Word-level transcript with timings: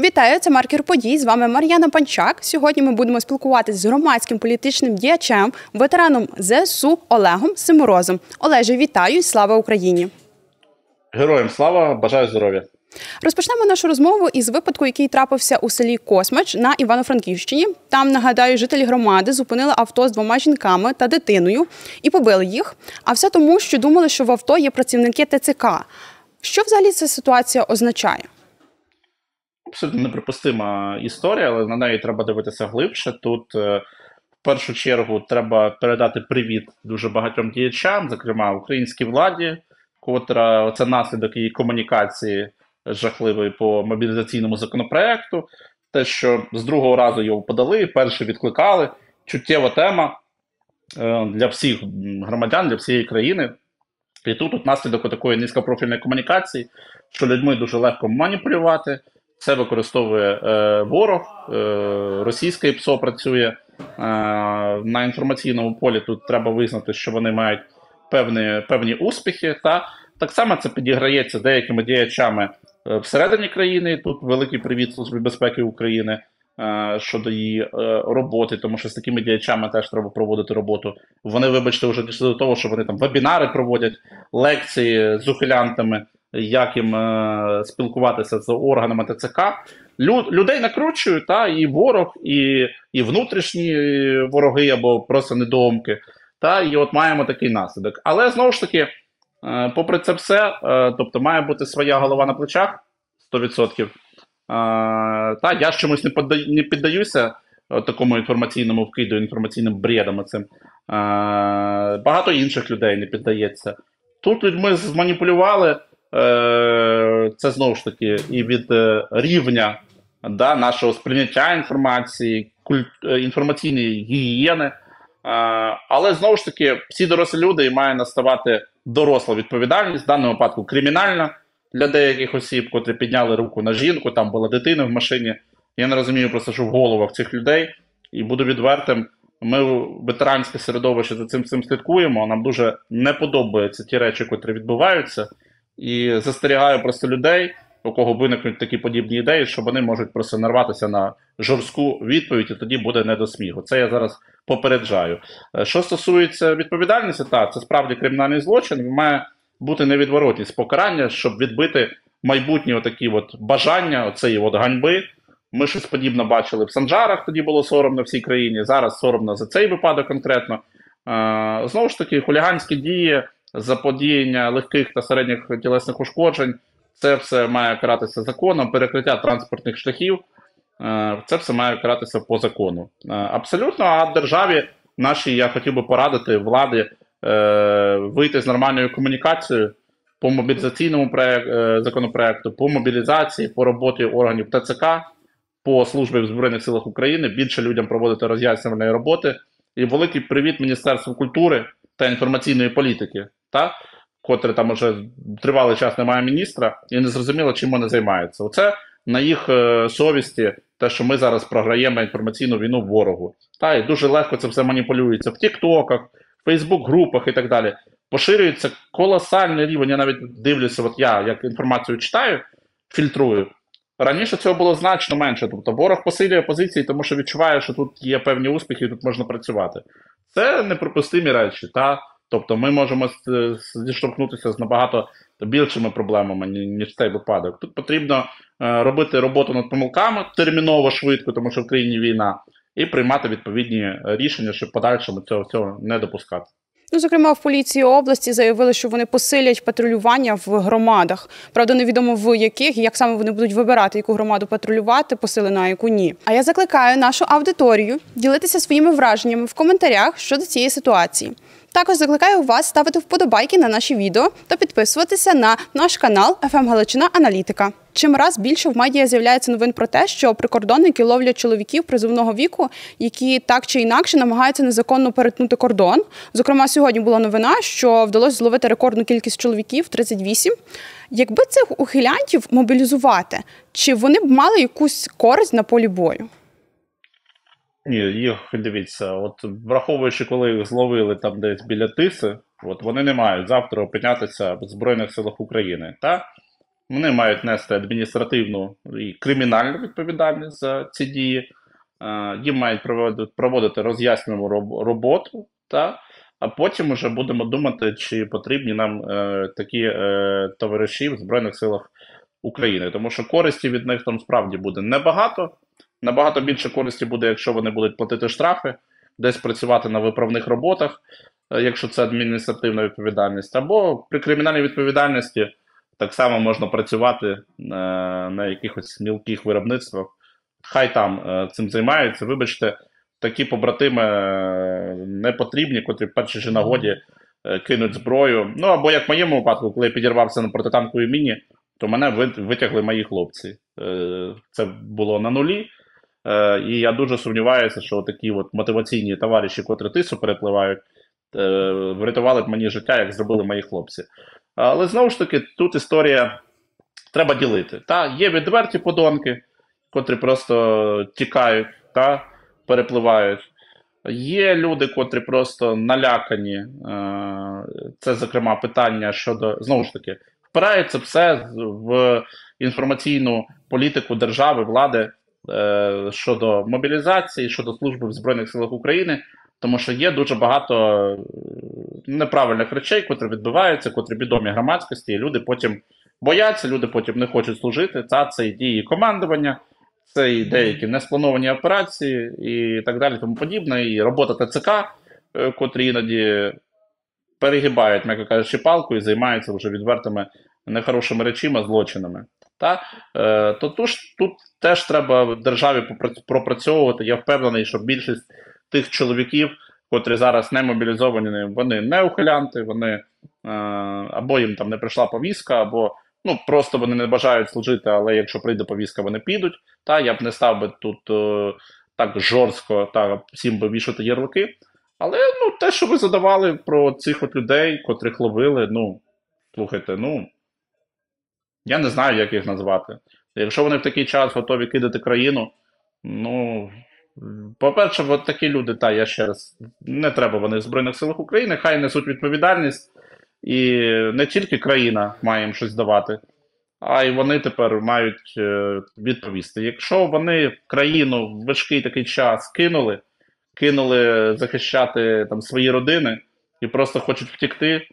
Вітаю, 0.00 0.38
це 0.38 0.50
маркер 0.50 0.82
подій. 0.82 1.18
З 1.18 1.24
вами 1.24 1.48
Мар'яна 1.48 1.88
Панчак. 1.88 2.36
Сьогодні 2.40 2.82
ми 2.82 2.92
будемо 2.92 3.20
спілкуватися 3.20 3.78
з 3.78 3.84
громадським 3.84 4.38
політичним 4.38 4.94
діячем, 4.94 5.52
ветераном 5.74 6.28
ЗСУ 6.38 6.98
Олегом 7.08 7.56
Симорозом. 7.56 8.20
Олеже, 8.38 8.76
вітаю 8.76 9.16
і 9.16 9.22
слава 9.22 9.56
Україні! 9.56 10.08
Героям 11.12 11.50
слава, 11.50 11.94
бажаю 11.94 12.28
здоров'я. 12.28 12.62
Розпочнемо 13.22 13.64
нашу 13.64 13.88
розмову 13.88 14.28
із 14.32 14.48
випадку, 14.48 14.86
який 14.86 15.08
трапився 15.08 15.56
у 15.56 15.70
селі 15.70 15.96
Космач 15.96 16.54
на 16.54 16.74
Івано-Франківщині. 16.78 17.66
Там 17.88 18.12
нагадаю, 18.12 18.58
жителі 18.58 18.84
громади 18.84 19.32
зупинили 19.32 19.72
авто 19.76 20.08
з 20.08 20.12
двома 20.12 20.38
жінками 20.38 20.92
та 20.92 21.08
дитиною 21.08 21.66
і 22.02 22.10
побили 22.10 22.46
їх. 22.46 22.76
А 23.04 23.12
все 23.12 23.30
тому, 23.30 23.60
що 23.60 23.78
думали, 23.78 24.08
що 24.08 24.24
в 24.24 24.30
авто 24.30 24.58
є 24.58 24.70
працівники 24.70 25.26
ТЦК. 25.26 25.66
Що 26.40 26.62
взагалі 26.62 26.92
ця 26.92 27.08
ситуація 27.08 27.64
означає? 27.68 28.24
Абсолютно 29.70 30.02
неприпустима 30.02 30.98
історія, 31.02 31.50
але 31.50 31.66
на 31.66 31.76
неї 31.76 31.98
треба 31.98 32.24
дивитися 32.24 32.66
глибше. 32.66 33.12
Тут 33.22 33.54
е, 33.54 33.78
в 34.30 34.44
першу 34.44 34.74
чергу 34.74 35.20
треба 35.20 35.70
передати 35.70 36.20
привіт 36.20 36.64
дуже 36.84 37.08
багатьом 37.08 37.50
діячам, 37.50 38.10
зокрема 38.10 38.52
українській 38.52 39.04
владі, 39.04 39.56
котра 40.00 40.72
це 40.72 40.86
наслідок 40.86 41.36
її 41.36 41.50
комунікації 41.50 42.48
жахливої 42.86 43.50
по 43.50 43.82
мобілізаційному 43.82 44.56
законопроекту. 44.56 45.48
Те, 45.92 46.04
що 46.04 46.46
з 46.52 46.64
другого 46.64 46.96
разу 46.96 47.22
його 47.22 47.42
подали, 47.42 47.86
перший 47.86 48.26
відкликали. 48.26 48.88
Чуттєва 49.24 49.70
тема 49.70 50.20
е, 50.98 51.24
для 51.24 51.46
всіх 51.46 51.82
громадян, 52.22 52.68
для 52.68 52.76
всієї 52.76 53.04
країни. 53.04 53.52
І 54.26 54.34
тут 54.34 54.54
от 54.54 54.66
наслідок 54.66 55.10
такої 55.10 55.38
низькопрофільної 55.38 56.00
комунікації, 56.00 56.66
що 57.10 57.26
людьми 57.26 57.56
дуже 57.56 57.76
легко 57.76 58.08
маніпулювати. 58.08 59.00
Це 59.40 59.54
використовує 59.54 60.32
е, 60.32 60.82
ворог, 60.82 61.48
е, 61.48 61.54
російське 62.24 62.72
ПСО 62.72 62.98
працює 62.98 63.46
е, 63.46 63.56
на 64.84 65.04
інформаційному 65.04 65.74
полі. 65.74 66.00
Тут 66.00 66.26
треба 66.26 66.50
визнати, 66.50 66.92
що 66.92 67.10
вони 67.10 67.32
мають 67.32 67.60
певні 68.10 68.62
певні 68.68 68.94
успіхи. 68.94 69.56
Та 69.62 69.88
так 70.18 70.30
само 70.30 70.56
це 70.56 70.68
підіграється 70.68 71.38
деякими 71.38 71.82
діячами 71.82 72.48
е, 72.86 72.98
всередині 72.98 73.48
країни. 73.48 74.00
Тут 74.04 74.22
великий 74.22 74.58
привіт 74.58 74.94
Службі 74.94 75.18
безпеки 75.18 75.62
України 75.62 76.22
е, 76.60 76.96
щодо 77.00 77.30
її 77.30 77.60
е, 77.60 77.68
роботи, 78.06 78.56
тому 78.56 78.78
що 78.78 78.88
з 78.88 78.94
такими 78.94 79.22
діячами 79.22 79.68
теж 79.68 79.90
треба 79.90 80.10
проводити 80.10 80.54
роботу. 80.54 80.94
Вони, 81.24 81.48
вибачте, 81.48 81.86
вже 81.86 82.02
дійшли 82.02 82.28
до 82.28 82.34
того, 82.34 82.56
що 82.56 82.68
вони 82.68 82.84
там 82.84 82.98
вебінари 82.98 83.48
проводять, 83.48 83.94
лекції 84.32 85.18
з 85.18 85.28
ухилянтами 85.28 86.06
як 86.32 86.76
їм 86.76 86.94
е, 86.94 87.62
спілкуватися 87.64 88.38
з 88.38 88.52
органами 88.52 89.04
ТЦК. 89.04 89.40
Лю, 90.00 90.24
людей 90.32 90.60
накручують, 90.60 91.26
та, 91.26 91.46
і 91.46 91.66
ворог, 91.66 92.14
і 92.24 92.66
і 92.92 93.02
внутрішні 93.02 93.74
вороги 94.32 94.68
або 94.68 95.00
просто 95.00 95.34
недоумки. 95.34 95.98
Та, 96.40 96.60
І 96.60 96.76
от 96.76 96.92
маємо 96.92 97.24
такий 97.24 97.50
наслідок. 97.50 98.00
Але 98.04 98.30
знову 98.30 98.52
ж 98.52 98.60
таки, 98.60 98.88
е, 99.44 99.72
попри 99.74 99.98
це 99.98 100.12
все, 100.12 100.58
е, 100.64 100.94
тобто 100.98 101.20
має 101.20 101.40
бути 101.40 101.66
своя 101.66 101.98
голова 101.98 102.26
на 102.26 102.34
плечах 102.34 102.78
100%. 103.32 103.82
Е, 103.82 103.88
та, 105.42 105.52
я 105.60 105.72
ж 105.72 105.78
чомусь 105.78 106.04
не, 106.04 106.10
подаю, 106.10 106.44
не 106.48 106.62
піддаюся 106.62 107.34
такому 107.86 108.18
інформаційному 108.18 108.84
вкиду, 108.84 109.16
інформаційним 109.16 109.74
бредам. 109.74 110.24
Цим. 110.24 110.40
Е, 110.42 110.46
багато 112.04 112.32
інших 112.32 112.70
людей 112.70 112.96
не 112.96 113.06
піддається. 113.06 113.76
Тут 114.22 114.44
людьми 114.44 114.76
зманіпулювали. 114.76 115.76
Е, 116.14 117.30
це 117.36 117.50
знову 117.50 117.74
ж 117.74 117.84
таки 117.84 118.16
і 118.30 118.42
від 118.42 118.70
е, 118.70 119.06
рівня 119.10 119.80
да, 120.30 120.54
нашого 120.54 120.92
сприйняття 120.92 121.54
інформації, 121.54 122.52
культ, 122.62 122.86
е, 123.04 123.20
інформаційної 123.20 124.04
гігієни. 124.04 124.72
Але 125.88 126.14
знову 126.14 126.36
ж 126.36 126.44
таки, 126.44 126.80
всі 126.90 127.06
дорослі 127.06 127.38
люди 127.38 127.66
і 127.66 127.70
має 127.70 127.94
наставати 127.94 128.66
доросла 128.86 129.34
відповідальність, 129.34 130.04
в 130.04 130.06
даному 130.06 130.32
випадку 130.32 130.64
кримінальна 130.64 131.36
для 131.72 131.88
деяких 131.88 132.34
осіб, 132.34 132.70
котрі 132.70 132.92
підняли 132.92 133.36
руку 133.36 133.62
на 133.62 133.72
жінку, 133.72 134.10
там 134.10 134.30
була 134.30 134.48
дитина 134.48 134.84
в 134.84 134.90
машині. 134.90 135.34
Я 135.76 135.86
не 135.86 135.96
розумію 135.96 136.30
просто, 136.30 136.52
що 136.52 136.64
в 136.64 136.68
головах 136.68 137.12
цих 137.12 137.34
людей, 137.34 137.70
і 138.12 138.22
буду 138.22 138.44
відвертим. 138.44 139.06
Ми 139.40 139.86
ветеранське 140.02 140.58
середовище 140.58 141.14
за 141.14 141.26
цим 141.26 141.44
цим 141.44 141.64
слідкуємо. 141.64 142.26
Нам 142.26 142.42
дуже 142.42 142.76
не 142.90 143.12
подобаються 143.12 143.84
ті 143.84 143.98
речі, 143.98 144.24
котрі 144.24 144.52
відбуваються. 144.52 145.28
І 145.80 146.20
застерігаю 146.20 146.82
просто 146.82 147.08
людей, 147.08 147.54
у 147.84 147.92
кого 147.92 148.12
виникнуть 148.12 148.58
такі 148.58 148.78
подібні 148.78 149.16
ідеї, 149.16 149.46
що 149.46 149.62
вони 149.62 149.80
можуть 149.80 150.12
просто 150.12 150.38
нарватися 150.38 150.88
на 150.88 151.12
жорстку 151.38 151.92
відповідь, 151.92 152.50
і 152.50 152.54
тоді 152.54 152.78
буде 152.78 153.04
не 153.04 153.16
до 153.16 153.26
сміху. 153.26 153.62
Це 153.62 153.78
я 153.78 153.90
зараз 153.90 154.18
попереджаю. 154.46 155.18
Е, 155.58 155.64
що 155.64 155.82
стосується 155.82 156.54
відповідальності, 156.54 157.24
так, 157.30 157.52
це 157.52 157.60
справді 157.60 157.94
кримінальний 157.94 158.40
злочин. 158.40 158.90
Має 158.90 159.26
бути 159.60 159.86
невідворотність 159.86 160.56
покарання, 160.56 161.08
щоб 161.08 161.38
відбити 161.38 161.90
майбутні 162.22 162.74
отакі 162.74 163.08
от 163.08 163.36
бажання, 163.40 164.06
оцеї 164.06 164.38
от 164.38 164.54
ганьби. 164.54 165.02
Ми 165.52 165.66
щось 165.66 165.86
подібне 165.86 166.24
бачили 166.24 166.64
в 166.64 166.70
Санджарах, 166.70 167.26
тоді 167.26 167.42
було 167.42 167.62
соромно 167.62 168.02
всій 168.02 168.20
країні. 168.20 168.64
Зараз 168.64 168.98
соромно 168.98 169.36
за 169.36 169.46
цей 169.46 169.66
випадок 169.66 170.08
конкретно. 170.08 170.54
Е, 171.08 171.68
знову 171.68 171.88
ж 171.88 171.98
таки, 171.98 172.20
хуліганські 172.20 172.76
дії 172.76 173.22
заподіяння 173.54 174.50
легких 174.50 174.92
та 174.94 175.02
середніх 175.02 175.48
тілесних 175.62 176.00
ушкоджень. 176.00 176.54
Це 176.94 177.14
все 177.14 177.46
має 177.46 177.76
каратися 177.76 178.22
законом, 178.22 178.72
перекриття 178.72 179.16
транспортних 179.16 179.76
шляхів. 179.78 180.18
Е, 180.80 181.22
це 181.26 181.36
все 181.36 181.52
має 181.52 181.76
каратися 181.76 182.20
по 182.20 182.38
закону. 182.38 182.88
Е, 183.08 183.12
абсолютно, 183.12 183.84
а 183.84 184.12
державі 184.12 184.68
нашій 184.98 185.36
я 185.36 185.48
хотів 185.48 185.74
би 185.74 185.82
порадити 185.82 186.36
влади 186.36 186.90
е, 187.24 187.96
вийти 187.96 188.40
з 188.40 188.46
нормальною 188.46 188.92
комунікацією 188.92 189.74
по 190.20 190.30
мобілізаційному 190.30 191.10
законопроекту, 191.82 192.52
по 192.52 192.68
мобілізації, 192.68 193.48
по 193.48 193.64
роботі 193.64 194.04
органів 194.04 194.46
ТЦК, 194.50 194.84
по 195.64 195.84
службі 195.84 196.20
в 196.20 196.26
Збройних 196.26 196.62
силах 196.62 196.86
України, 196.86 197.28
більше 197.28 197.62
людям 197.62 197.86
проводити 197.86 198.26
роз'яснювальної 198.26 198.90
роботи. 198.90 199.34
І 199.76 199.84
великий 199.84 200.20
привіт 200.20 200.60
Міністерству 200.60 201.14
культури 201.14 201.66
та 202.00 202.06
інформаційної 202.06 202.70
політики 202.70 203.26
та 203.50 203.74
котре 204.22 204.52
там 204.52 204.70
уже 204.70 204.94
тривалий 205.42 205.76
час 205.76 205.98
немає 205.98 206.22
міністра, 206.22 206.80
і 206.90 207.00
не 207.00 207.08
зрозуміло, 207.08 207.52
чим 207.52 207.70
вони 207.70 207.88
займаються. 207.88 208.44
Оце 208.44 208.74
на 209.06 209.20
їх 209.20 209.48
е, 209.48 209.88
совісті, 209.88 210.54
те, 210.78 210.90
що 210.90 211.04
ми 211.04 211.16
зараз 211.16 211.44
програємо 211.44 212.00
інформаційну 212.00 212.58
війну 212.58 212.82
ворогу. 212.82 213.36
Та 213.60 213.74
і 213.74 213.82
дуже 213.82 214.06
легко 214.06 214.36
це 214.36 214.48
все 214.48 214.62
маніпулюється 214.62 215.30
в 215.30 215.38
Тіктоках, 215.38 216.00
Фейсбук-групах 216.44 217.28
і 217.28 217.32
так 217.32 217.48
далі. 217.48 217.74
Поширюється 218.10 218.70
колосальний 218.92 219.66
рівень. 219.66 219.90
Я 219.90 219.96
навіть 219.96 220.42
дивлюся, 220.42 220.82
от 220.82 220.94
я 220.98 221.20
як 221.20 221.44
інформацію 221.44 221.98
читаю, 221.98 222.40
фільтрую. 222.94 223.46
Раніше 223.98 224.36
цього 224.36 224.54
було 224.54 224.74
значно 224.74 225.16
менше. 225.16 225.48
Тобто 225.50 225.72
ворог 225.72 226.04
посилює 226.04 226.42
позиції, 226.42 226.84
тому 226.84 227.02
що 227.02 227.16
відчуває, 227.16 227.60
що 227.60 227.72
тут 227.74 228.02
є 228.02 228.18
певні 228.18 228.48
успіхи, 228.48 228.84
і 228.84 228.88
тут 228.88 229.04
можна 229.04 229.24
працювати. 229.24 229.80
Це 230.34 230.62
неприпустимі 230.62 231.32
речі. 231.32 231.68
Та 231.74 232.00
Тобто 232.30 232.56
ми 232.56 232.70
можемо 232.70 233.10
зіштовхнутися 233.86 234.52
з 234.52 234.58
набагато 234.58 235.08
більшими 235.40 235.90
проблемами, 235.90 236.46
ніж 236.46 236.94
цей 236.94 237.08
випадок. 237.08 237.60
Тут 237.60 237.74
потрібно 237.74 238.24
е, 238.62 238.82
робити 238.82 239.20
роботу 239.20 239.54
над 239.54 239.70
помилками 239.70 240.26
терміново, 240.36 240.90
швидко, 240.90 241.32
тому 241.32 241.50
що 241.50 241.62
в 241.62 241.66
країні 241.66 242.00
війна, 242.00 242.38
і 242.74 242.86
приймати 242.86 243.28
відповідні 243.28 243.94
рішення, 244.04 244.52
щоб 244.52 244.72
подальшому 244.72 245.20
цього 245.20 245.44
цього 245.44 245.78
не 245.82 245.98
допускати. 245.98 246.46
Ну, 246.92 247.00
зокрема, 247.00 247.32
в 247.32 247.38
поліції 247.38 247.84
області 247.84 248.32
заявили, 248.32 248.72
що 248.72 248.88
вони 248.88 249.06
посилять 249.06 249.64
патрулювання 249.64 250.34
в 250.46 250.58
громадах. 250.58 251.28
Правда, 251.52 251.74
невідомо 251.74 252.14
в 252.14 252.36
яких 252.36 252.78
і 252.78 252.82
як 252.82 252.96
саме 252.96 253.14
вони 253.14 253.30
будуть 253.30 253.52
вибирати, 253.52 253.98
яку 253.98 254.12
громаду 254.12 254.46
патрулювати, 254.46 255.16
посилена, 255.16 255.60
а 255.60 255.68
яку 255.68 255.88
ні. 255.88 256.14
А 256.24 256.32
я 256.32 256.42
закликаю 256.42 256.96
нашу 256.96 257.24
аудиторію 257.28 257.98
ділитися 258.14 258.60
своїми 258.60 258.90
враженнями 258.90 259.44
в 259.44 259.52
коментарях 259.52 260.18
щодо 260.18 260.46
цієї 260.46 260.70
ситуації. 260.70 261.32
Також 261.72 261.96
закликаю 261.96 262.42
вас 262.42 262.66
ставити 262.66 262.98
вподобайки 262.98 263.58
на 263.58 263.68
наші 263.68 263.96
відео 263.96 264.30
та 264.46 264.56
підписуватися 264.56 265.34
на 265.34 265.56
наш 265.74 265.96
канал 265.96 266.36
«ФМ 266.50 266.68
Галичина 266.68 267.08
Аналітика. 267.12 267.72
Чим 267.92 268.16
раз 268.16 268.38
більше 268.38 268.68
в 268.68 268.76
медіа 268.76 269.06
з'являється 269.06 269.52
новин 269.52 269.72
про 269.72 269.86
те, 269.86 270.06
що 270.06 270.34
прикордонники 270.34 271.04
ловлять 271.04 271.38
чоловіків 271.38 271.84
призовного 271.84 272.34
віку, 272.34 272.68
які 272.98 273.38
так 273.38 273.66
чи 273.66 273.80
інакше 273.80 274.16
намагаються 274.18 274.62
незаконно 274.62 275.12
перетнути 275.12 275.56
кордон. 275.56 276.02
Зокрема, 276.34 276.68
сьогодні 276.68 277.00
була 277.00 277.18
новина, 277.18 277.54
що 277.60 278.04
вдалося 278.04 278.36
зловити 278.36 278.68
рекордну 278.68 279.04
кількість 279.04 279.40
чоловіків 279.40 279.88
38. 279.88 280.54
Якби 281.10 281.44
цих 281.48 281.80
ухилянтів 281.80 282.46
мобілізувати, 282.50 283.40
чи 283.72 283.94
вони 283.94 284.20
б 284.20 284.30
мали 284.30 284.60
якусь 284.60 285.08
користь 285.16 285.52
на 285.52 285.62
полі 285.62 285.88
бою? 285.88 286.28
Ні, 287.86 287.96
їх 287.96 288.36
дивіться, 288.52 289.12
от 289.12 289.34
враховуючи, 289.44 290.24
коли 290.24 290.52
їх 290.52 290.66
зловили 290.66 291.16
там 291.16 291.40
десь 291.40 291.66
біля 291.66 291.88
тиси, 291.88 292.38
от 292.64 292.82
вони 292.82 293.02
не 293.02 293.14
мають 293.14 293.48
завтра 293.48 293.82
опинятися 293.82 294.54
в 294.54 294.58
Збройних 294.62 295.12
силах 295.12 295.40
України. 295.40 295.96
Та? 296.00 296.26
вони 296.90 297.10
мають 297.10 297.44
нести 297.44 297.74
адміністративну 297.74 298.76
і 299.00 299.12
кримінальну 299.12 299.78
відповідальність 299.78 300.60
за 300.60 300.88
ці 300.92 301.06
дії. 301.06 301.50
Їм 302.44 302.56
мають 302.56 302.82
проводити 303.36 303.82
роз'яснювану 303.82 304.48
роботу, 304.84 305.46
та, 305.68 305.98
а 306.40 306.48
потім 306.48 306.92
вже 306.92 307.08
будемо 307.08 307.44
думати, 307.44 307.94
чи 307.98 308.26
потрібні 308.26 308.72
нам 308.72 309.10
е, 309.10 309.48
такі 309.56 309.82
е, 309.82 310.48
товариші 310.58 311.08
в 311.08 311.16
Збройних 311.16 311.56
силах 311.56 311.90
України. 312.42 312.90
Тому 312.90 313.10
що 313.10 313.28
користі 313.28 313.68
від 313.68 313.86
них 313.86 314.04
там 314.04 314.18
справді 314.18 314.56
буде 314.56 314.80
небагато. 314.80 315.50
Набагато 316.02 316.40
більше 316.40 316.70
користі 316.70 317.04
буде, 317.04 317.26
якщо 317.26 317.52
вони 317.52 317.70
будуть 317.70 317.96
платити 317.96 318.28
штрафи, 318.28 318.74
десь 319.18 319.36
працювати 319.36 319.88
на 319.88 319.98
виправних 319.98 320.46
роботах, 320.46 321.02
е, 321.50 321.62
якщо 321.62 321.88
це 321.88 322.04
адміністративна 322.04 322.84
відповідальність, 322.84 323.56
або 323.56 324.06
при 324.10 324.20
кримінальній 324.20 324.62
відповідальності 324.62 325.48
так 325.98 326.14
само 326.14 326.40
можна 326.40 326.66
працювати 326.66 327.26
е, 327.26 327.42
на 328.30 328.46
якихось 328.46 329.00
мілких 329.00 329.44
виробництвах. 329.44 330.06
Хай 330.62 330.94
там 330.94 331.20
е, 331.28 331.48
цим 331.52 331.70
займаються. 331.70 332.26
Вибачте, 332.26 332.78
такі 333.18 333.44
побратими 333.44 334.02
не 335.06 335.32
потрібні, 335.32 335.82
котрі 335.82 336.06
в 336.06 336.14
першій 336.14 336.40
же 336.40 336.52
нагоді 336.52 336.96
кинуть 337.66 337.94
зброю. 337.94 338.54
Ну 338.56 338.66
або 338.66 338.90
як 338.90 339.08
в 339.08 339.10
моєму 339.10 339.36
випадку, 339.36 339.72
коли 339.72 339.86
я 339.86 339.92
підірвався 339.92 340.42
на 340.42 340.48
протитанковій 340.48 341.06
міні, 341.06 341.36
то 341.78 341.88
мене 341.88 342.30
витягли 342.38 342.82
мої 342.82 343.04
хлопці. 343.04 343.56
Це 344.50 344.64
було 344.82 345.20
на 345.20 345.30
нулі. 345.30 345.66
Е, 346.26 346.60
І 346.60 346.78
я 346.78 346.92
дуже 346.92 347.18
сумніваюся, 347.18 347.80
що 347.80 348.02
такі 348.02 348.30
от 348.30 348.46
мотиваційні 348.52 349.16
товариші, 349.16 349.62
котрі 349.62 349.90
тису 349.90 350.16
перепливають, 350.16 350.80
е, 351.36 351.70
врятували 351.72 352.42
б 352.42 352.48
мені 352.48 352.70
життя, 352.70 352.98
як 352.98 353.12
зробили 353.12 353.44
мої 353.44 353.62
хлопці. 353.62 354.04
Але 354.56 354.86
знову 354.86 355.10
ж 355.10 355.18
таки, 355.18 355.42
тут 355.58 355.74
історія 355.74 356.40
треба 357.12 357.34
ділити. 357.34 357.80
Та, 357.86 358.06
Є 358.06 358.30
відверті 358.30 358.78
подонки, 358.78 359.42
котрі 359.90 360.16
просто 360.16 361.06
тікають 361.14 361.68
та 361.94 362.24
перепливають. 362.66 363.40
Є 364.08 364.54
люди, 364.54 364.86
котрі 364.86 365.20
просто 365.20 365.76
налякані. 365.76 366.54
Е, 366.54 366.66
це, 367.98 368.14
зокрема, 368.14 368.56
питання 368.56 369.12
щодо 369.12 369.58
знову 369.60 369.84
ж 369.84 369.92
таки, 369.92 370.16
впирається 370.50 370.98
все 370.98 371.48
в 371.56 372.22
інформаційну 372.58 373.46
політику 373.68 374.14
держави, 374.14 374.64
влади. 374.64 375.10
Е, 375.48 376.08
щодо 376.12 376.64
мобілізації, 376.66 377.48
щодо 377.48 377.72
служби 377.72 378.08
в 378.08 378.12
Збройних 378.12 378.48
силах 378.50 378.72
України, 378.72 379.22
тому 379.58 379.78
що 379.78 379.92
є 379.92 380.10
дуже 380.10 380.34
багато 380.34 380.74
е, 380.76 381.18
неправильних 382.06 382.72
речей, 382.72 383.02
котрі 383.02 383.28
відбуваються, 383.28 383.90
котрі 383.90 384.16
відомі 384.16 384.50
громадськості, 384.50 385.12
і 385.12 385.18
люди 385.18 385.40
потім 385.40 385.80
бояться, 386.20 386.68
люди 386.68 386.86
потім 386.86 387.18
не 387.18 387.26
хочуть 387.26 387.58
служити. 387.58 388.02
Та 388.02 388.26
це 388.26 388.46
і 388.46 388.52
дії 388.52 388.82
командування, 388.82 389.60
це 390.04 390.34
і 390.34 390.44
деякі 390.44 390.86
несплановані 390.86 391.50
операції 391.50 392.32
і 392.38 392.82
так 392.82 392.98
далі, 392.98 393.18
тому 393.20 393.34
подібне. 393.34 393.90
І 393.90 394.02
робота 394.02 394.46
ТЦК, 394.46 394.68
е, 395.34 395.52
котрі 395.52 395.86
іноді 395.86 396.52
перегибають, 397.38 398.04
м'яко 398.04 398.26
кажучи, 398.26 398.58
палку 398.58 398.96
і 398.96 399.00
займаються 399.00 399.52
вже 399.52 399.70
відвертими 399.70 400.26
нехорошими 400.66 401.24
речима, 401.24 401.62
злочинами. 401.62 402.24
Та? 402.60 402.82
Е, 403.16 403.52
то 403.52 403.68
тут, 403.68 403.90
тут 404.18 404.32
теж 404.58 404.86
треба 404.86 405.34
державі 405.34 405.82
пропрацьовувати. 406.26 407.04
Я 407.04 407.14
впевнений, 407.14 407.64
що 407.64 407.78
більшість 407.78 408.26
тих 408.68 408.90
чоловіків, 408.90 409.50
котрі 409.90 410.16
зараз 410.16 410.52
не 410.52 410.62
мобілізовані, 410.62 411.54
вони 411.54 411.80
не 411.80 412.02
ухилянти, 412.02 412.62
вони 412.62 412.88
е, 412.88 413.02
або 414.10 414.38
їм 414.38 414.56
там 414.56 414.68
не 414.68 414.78
прийшла 414.78 415.06
повістка, 415.06 415.62
або 415.62 415.94
ну 416.24 416.38
просто 416.46 416.78
вони 416.78 416.94
не 416.94 417.06
бажають 417.06 417.50
служити, 417.50 417.90
але 417.90 418.16
якщо 418.16 418.40
прийде 418.40 418.64
повістка, 418.64 419.02
вони 419.02 419.18
підуть. 419.18 419.54
Та 419.84 420.00
я 420.00 420.14
б 420.14 420.22
не 420.22 420.32
став 420.32 420.60
би 420.60 420.72
тут 420.80 421.10
е, 421.10 421.54
так 421.96 422.20
жорстко 422.20 422.90
та 422.94 423.20
всім 423.32 423.58
би 423.58 423.68
вішати 423.68 424.02
ярлики. 424.02 424.48
Але 424.98 425.18
ну, 425.18 425.56
те, 425.60 425.70
що 425.70 425.86
ви 425.86 425.98
задавали 425.98 426.54
про 426.54 426.92
цих 426.92 427.22
от 427.22 427.36
людей, 427.36 427.82
котрих 427.86 428.20
ловили, 428.20 428.68
ну 428.70 429.00
слухайте, 429.54 429.96
ну. 429.96 430.26
Я 431.64 431.78
не 431.78 431.90
знаю, 431.90 432.18
як 432.18 432.32
їх 432.32 432.46
назвати. 432.46 432.98
Якщо 433.34 433.62
вони 433.62 433.76
в 433.76 433.82
такий 433.82 434.04
час 434.04 434.34
готові 434.34 434.66
кидати 434.66 434.98
країну, 434.98 435.50
ну. 436.04 436.70
По-перше, 437.58 438.04
от 438.08 438.24
такі 438.24 438.48
люди, 438.48 438.74
та 438.74 438.92
я 438.92 439.06
ще 439.06 439.26
раз, 439.26 439.58
не 439.80 440.10
треба 440.10 440.38
вони 440.38 440.58
в 440.58 440.60
Збройних 440.60 440.96
силах 440.96 441.20
України, 441.20 441.56
хай 441.56 441.78
несуть 441.78 442.06
відповідальність. 442.06 442.92
І 443.42 443.78
не 444.14 444.26
тільки 444.26 444.58
країна 444.58 445.14
має 445.22 445.44
їм 445.44 445.54
щось 445.54 445.74
давати, 445.74 446.18
а 446.80 447.04
й 447.04 447.10
вони 447.10 447.38
тепер 447.38 447.80
мають 447.80 448.34
е, 448.38 448.80
відповісти. 448.98 449.62
Якщо 449.62 450.06
вони 450.06 450.56
країну 450.66 451.26
в 451.26 451.46
важкий 451.46 451.82
такий 451.82 452.04
час 452.04 452.52
кинули, 452.52 452.98
кинули 453.54 454.34
захищати 454.36 455.26
там 455.30 455.40
свої 455.40 455.70
родини 455.70 456.18
і 456.60 456.66
просто 456.66 457.00
хочуть 457.00 457.28
втікти, 457.28 457.86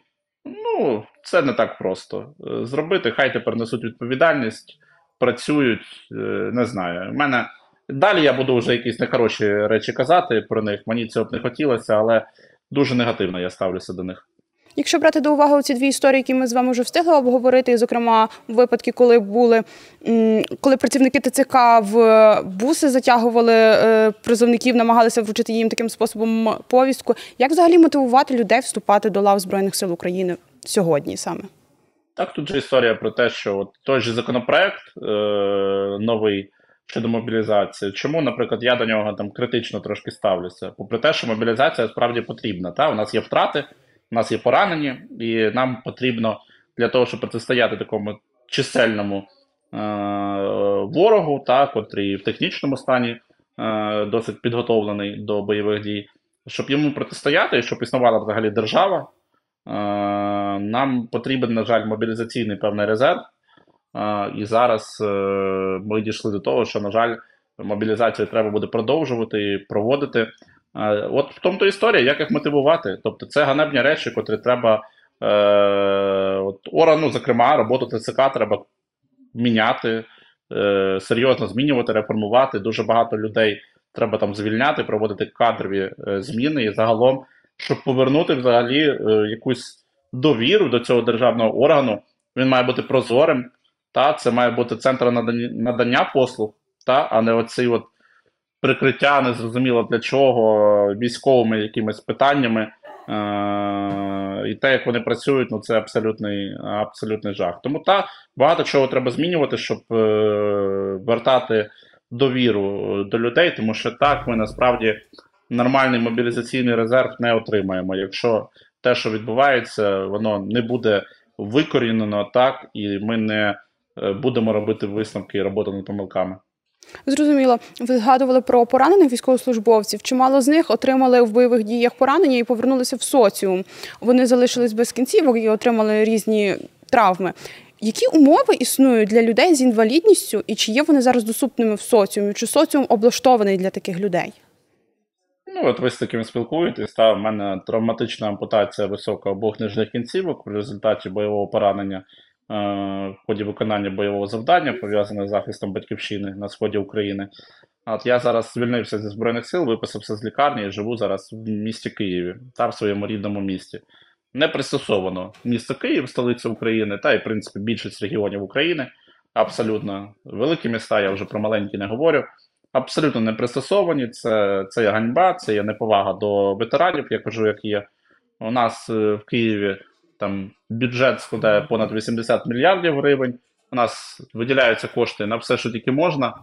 ну, 0.44 1.04
це 1.30 1.42
не 1.42 1.52
так 1.52 1.78
просто 1.78 2.26
е, 2.40 2.66
зробити. 2.66 3.10
Хай 3.10 3.32
тепер 3.32 3.56
несуть 3.56 3.84
відповідальність, 3.84 4.78
працюють. 5.18 6.08
Е, 6.12 6.14
не 6.52 6.64
знаю. 6.64 7.10
У 7.10 7.14
мене 7.14 7.46
далі 7.88 8.22
я 8.22 8.32
буду 8.32 8.56
вже 8.56 8.72
якісь 8.72 9.00
нехороші 9.00 9.66
речі 9.66 9.92
казати 9.92 10.40
про 10.48 10.62
них. 10.62 10.80
Мені 10.86 11.06
цього 11.06 11.26
б 11.26 11.32
не 11.32 11.38
хотілося, 11.38 11.96
але 11.96 12.26
дуже 12.70 12.94
негативно 12.94 13.40
я 13.40 13.50
ставлюся 13.50 13.92
до 13.92 14.02
них. 14.02 14.28
Якщо 14.76 14.98
брати 14.98 15.20
до 15.20 15.32
уваги 15.32 15.62
ці 15.62 15.74
дві 15.74 15.88
історії, 15.88 16.18
які 16.18 16.34
ми 16.34 16.46
з 16.46 16.52
вами 16.52 16.70
вже 16.70 16.82
встигли 16.82 17.14
обговорити, 17.14 17.78
зокрема, 17.78 18.28
випадки, 18.48 18.92
коли 18.92 19.18
були 19.18 19.62
коли 20.60 20.76
працівники 20.76 21.20
ТЦК 21.20 21.54
в 21.80 22.42
буси 22.42 22.88
затягували 22.88 23.54
е, 23.54 24.10
призовників, 24.22 24.76
намагалися 24.76 25.22
вручити 25.22 25.52
їм 25.52 25.68
таким 25.68 25.88
способом 25.88 26.54
повістку, 26.68 27.14
як 27.38 27.50
взагалі 27.50 27.78
мотивувати 27.78 28.36
людей 28.36 28.60
вступати 28.60 29.10
до 29.10 29.20
лав 29.20 29.40
Збройних 29.40 29.76
сил 29.76 29.92
України 29.92 30.36
сьогодні 30.64 31.16
саме? 31.16 31.42
Так, 32.14 32.32
тут 32.32 32.48
же 32.48 32.58
історія 32.58 32.94
про 32.94 33.10
те, 33.10 33.30
що 33.30 33.58
от 33.58 33.68
той 33.82 34.00
же 34.00 34.12
законопроект 34.12 34.82
е, 35.02 35.08
новий 36.00 36.50
щодо 36.86 37.08
мобілізації. 37.08 37.92
Чому, 37.92 38.22
наприклад, 38.22 38.62
я 38.62 38.76
до 38.76 38.86
нього 38.86 39.12
там 39.12 39.30
критично 39.30 39.80
трошки 39.80 40.10
ставлюся? 40.10 40.70
Попри 40.78 40.98
те, 40.98 41.12
що 41.12 41.26
мобілізація 41.26 41.88
справді 41.88 42.20
потрібна. 42.20 42.70
Та? 42.70 42.90
У 42.90 42.94
нас 42.94 43.14
є 43.14 43.20
втрати, 43.20 43.64
у 44.12 44.14
нас 44.14 44.32
є 44.32 44.38
поранені, 44.38 45.00
і 45.20 45.50
нам 45.54 45.82
потрібно 45.84 46.40
для 46.78 46.88
того, 46.88 47.06
щоб 47.06 47.20
протистояти 47.20 47.76
такому 47.76 48.18
чисельному 48.46 49.16
е, 49.16 49.26
ворогу, 50.92 51.44
та, 51.46 51.66
котрий 51.66 52.16
в 52.16 52.24
технічному 52.24 52.76
стані 52.76 53.16
е, 53.58 54.04
досить 54.04 54.42
підготовлений 54.42 55.16
до 55.16 55.42
бойових 55.42 55.82
дій, 55.82 56.06
щоб 56.46 56.70
йому 56.70 56.90
протистояти, 56.90 57.62
щоб 57.62 57.82
існувала 57.82 58.18
взагалі 58.18 58.50
держава. 58.50 59.06
Е, 59.68 59.72
нам 60.58 61.08
потрібен, 61.12 61.54
на 61.54 61.64
жаль, 61.64 61.86
мобілізаційний 61.86 62.56
певний 62.56 62.86
резерв. 62.86 63.18
Е, 63.96 64.32
і 64.36 64.44
зараз 64.44 64.98
е, 65.00 65.06
ми 65.84 66.00
дійшли 66.00 66.32
до 66.32 66.40
того, 66.40 66.64
що, 66.64 66.80
на 66.80 66.90
жаль, 66.90 67.16
мобілізацію 67.58 68.26
треба 68.26 68.50
буде 68.50 68.66
продовжувати 68.66 69.66
проводити. 69.68 70.28
От 71.10 71.32
в 71.32 71.40
тому 71.40 71.58
то 71.58 71.66
історія, 71.66 72.02
як 72.02 72.20
їх 72.20 72.30
мотивувати. 72.30 72.98
Тобто, 73.04 73.26
це 73.26 73.44
ганебні 73.44 73.80
речі, 73.82 74.10
котрі 74.10 74.36
треба. 74.36 74.82
От 76.40 76.60
Орану, 76.72 77.10
зокрема, 77.10 77.56
роботу 77.56 77.86
ТЦК 77.86 78.32
треба 78.34 78.64
міняти, 79.34 80.04
серйозно 81.00 81.46
змінювати, 81.46 81.92
реформувати. 81.92 82.58
Дуже 82.58 82.82
багато 82.82 83.18
людей 83.18 83.60
треба 83.92 84.18
там 84.18 84.34
звільняти, 84.34 84.84
проводити 84.84 85.26
кадрові 85.26 85.90
зміни 86.20 86.64
і 86.64 86.72
загалом 86.72 87.24
щоб 87.58 87.84
повернути 87.84 88.34
взагалі 88.34 88.88
е, 88.88 88.96
якусь 89.30 89.84
довіру 90.12 90.68
до 90.68 90.80
цього 90.80 91.02
державного 91.02 91.60
органу. 91.60 92.02
Він 92.36 92.48
має 92.48 92.64
бути 92.64 92.82
прозорим, 92.82 93.50
та 93.92 94.12
це 94.12 94.30
має 94.30 94.50
бути 94.50 94.76
центр 94.76 95.04
надання, 95.04 95.48
надання 95.52 96.10
послуг, 96.14 96.54
та, 96.86 97.08
а 97.10 97.22
не 97.22 97.32
оці 97.32 97.66
от 97.66 97.84
прикриття, 98.60 99.20
незрозуміло 99.20 99.88
для 99.90 99.98
чого, 99.98 100.94
військовими 100.94 101.60
якимись 101.60 102.00
питаннями. 102.00 102.68
Е- 103.08 104.44
І 104.48 104.54
те, 104.54 104.72
як 104.72 104.86
вони 104.86 105.00
працюють, 105.00 105.50
ну 105.50 105.58
це 105.58 105.78
абсолютний 105.78 106.56
абсолютний 106.64 107.34
жах. 107.34 107.60
Тому 107.62 107.78
та 107.78 108.06
багато 108.36 108.62
чого 108.62 108.86
треба 108.86 109.10
змінювати, 109.10 109.56
щоб 109.56 109.78
е- 109.92 110.98
вертати 111.06 111.70
довіру 112.10 113.04
до 113.04 113.18
людей, 113.18 113.54
тому 113.56 113.74
що 113.74 113.90
так 113.90 114.26
ми 114.26 114.36
насправді 114.36 114.94
нормальний 115.50 116.00
мобілізаційний 116.00 116.74
резерв 116.74 117.10
не 117.20 117.34
отримаємо. 117.34 117.96
Якщо 117.96 118.48
те, 118.80 118.94
що 118.94 119.10
відбувається, 119.10 120.04
воно 120.04 120.46
не 120.50 120.62
буде 120.62 121.02
викорінено 121.38 122.30
так, 122.34 122.66
і 122.74 122.98
ми 122.98 123.16
не 123.16 123.58
е, 124.02 124.12
будемо 124.12 124.52
робити 124.52 124.86
висновки 124.86 125.38
і 125.38 125.42
роботу 125.42 125.72
над 125.72 125.84
помилками. 125.84 126.36
Зрозуміло, 127.06 127.58
ви 127.80 127.98
згадували 127.98 128.40
про 128.40 128.66
поранених 128.66 129.12
військовослужбовців. 129.12 130.02
Чимало 130.02 130.40
з 130.40 130.48
них 130.48 130.70
отримали 130.70 131.22
в 131.22 131.30
бойових 131.30 131.64
діях 131.64 131.94
поранення 131.94 132.36
і 132.36 132.44
повернулися 132.44 132.96
в 132.96 133.02
соціум. 133.02 133.64
Вони 134.00 134.26
залишились 134.26 134.72
без 134.72 134.92
кінцівок 134.92 135.36
і 135.38 135.48
отримали 135.48 136.04
різні 136.04 136.56
травми. 136.90 137.32
Які 137.80 138.06
умови 138.06 138.54
існують 138.58 139.08
для 139.08 139.22
людей 139.22 139.54
з 139.54 139.60
інвалідністю, 139.60 140.44
і 140.46 140.54
чи 140.54 140.72
є 140.72 140.82
вони 140.82 141.02
зараз 141.02 141.24
доступними 141.24 141.74
в 141.74 141.80
соціумі? 141.80 142.34
Чи 142.34 142.46
соціум 142.46 142.86
облаштований 142.88 143.56
для 143.56 143.70
таких 143.70 143.98
людей? 143.98 144.32
Ну, 145.54 145.66
от 145.68 145.80
ви 145.80 145.90
з 145.90 145.98
таким 145.98 146.24
спілкуєтесь, 146.24 146.92
та 146.92 147.12
в 147.12 147.18
мене 147.18 147.60
травматична 147.66 148.28
ампутація 148.28 148.88
висока 148.88 149.30
обох 149.30 149.60
нижніх 149.60 149.90
кінцівок 149.90 150.46
в 150.46 150.50
результаті 150.50 151.10
бойового 151.10 151.48
поранення 151.48 151.96
е, 151.96 152.04
в 153.08 153.16
ході 153.26 153.44
виконання 153.44 153.90
бойового 153.90 154.26
завдання, 154.26 154.72
пов'язане 154.72 155.26
з 155.26 155.30
захистом 155.30 155.72
батьківщини 155.72 156.34
на 156.34 156.48
сході 156.48 156.78
України. 156.78 157.28
От 157.86 158.06
я 158.06 158.18
зараз 158.18 158.52
звільнився 158.52 158.98
зі 158.98 159.08
Збройних 159.08 159.46
сил, 159.46 159.64
виписався 159.64 160.16
з 160.16 160.24
лікарні 160.24 160.66
і 160.66 160.70
живу 160.70 160.96
зараз 160.96 161.30
в 161.32 161.48
місті 161.48 161.90
Києві 161.90 162.34
та 162.56 162.66
в 162.66 162.74
своєму 162.74 163.06
рідному 163.06 163.40
місті. 163.40 163.80
Не 164.34 164.48
пристосовано 164.48 165.32
місто 165.44 165.74
Київ, 165.74 166.08
столиця 166.08 166.48
України, 166.48 166.98
та 166.98 167.14
й 167.14 167.18
в 167.18 167.24
принципі 167.24 167.64
більшість 167.64 168.02
регіонів 168.02 168.42
України. 168.42 168.90
Абсолютно 169.34 170.14
великі 170.24 170.68
міста, 170.68 171.00
я 171.00 171.10
вже 171.10 171.24
про 171.24 171.40
маленькі 171.40 171.78
не 171.78 171.86
говорю. 171.86 172.24
Абсолютно 172.78 173.20
не 173.20 173.32
пристосовані. 173.32 174.08
Це 174.08 174.64
це 174.70 174.82
є 174.82 174.90
ганьба, 174.90 175.34
це 175.34 175.54
є 175.54 175.62
неповага 175.62 176.12
до 176.12 176.54
ветеранів. 176.54 177.06
Я 177.10 177.18
кажу, 177.18 177.46
як 177.46 177.64
є. 177.64 177.86
У 178.40 178.50
нас 178.50 178.90
е, 178.90 179.14
в 179.14 179.24
Києві 179.24 179.76
там 180.18 180.50
бюджет 180.70 181.20
складає 181.20 181.60
понад 181.60 181.92
80 181.92 182.46
мільярдів 182.46 182.98
гривень. 182.98 183.38
У 183.72 183.76
нас 183.76 184.20
виділяються 184.34 184.88
кошти 184.88 185.26
на 185.26 185.36
все, 185.36 185.56
що 185.56 185.70
тільки 185.70 185.92
можна, 185.92 186.34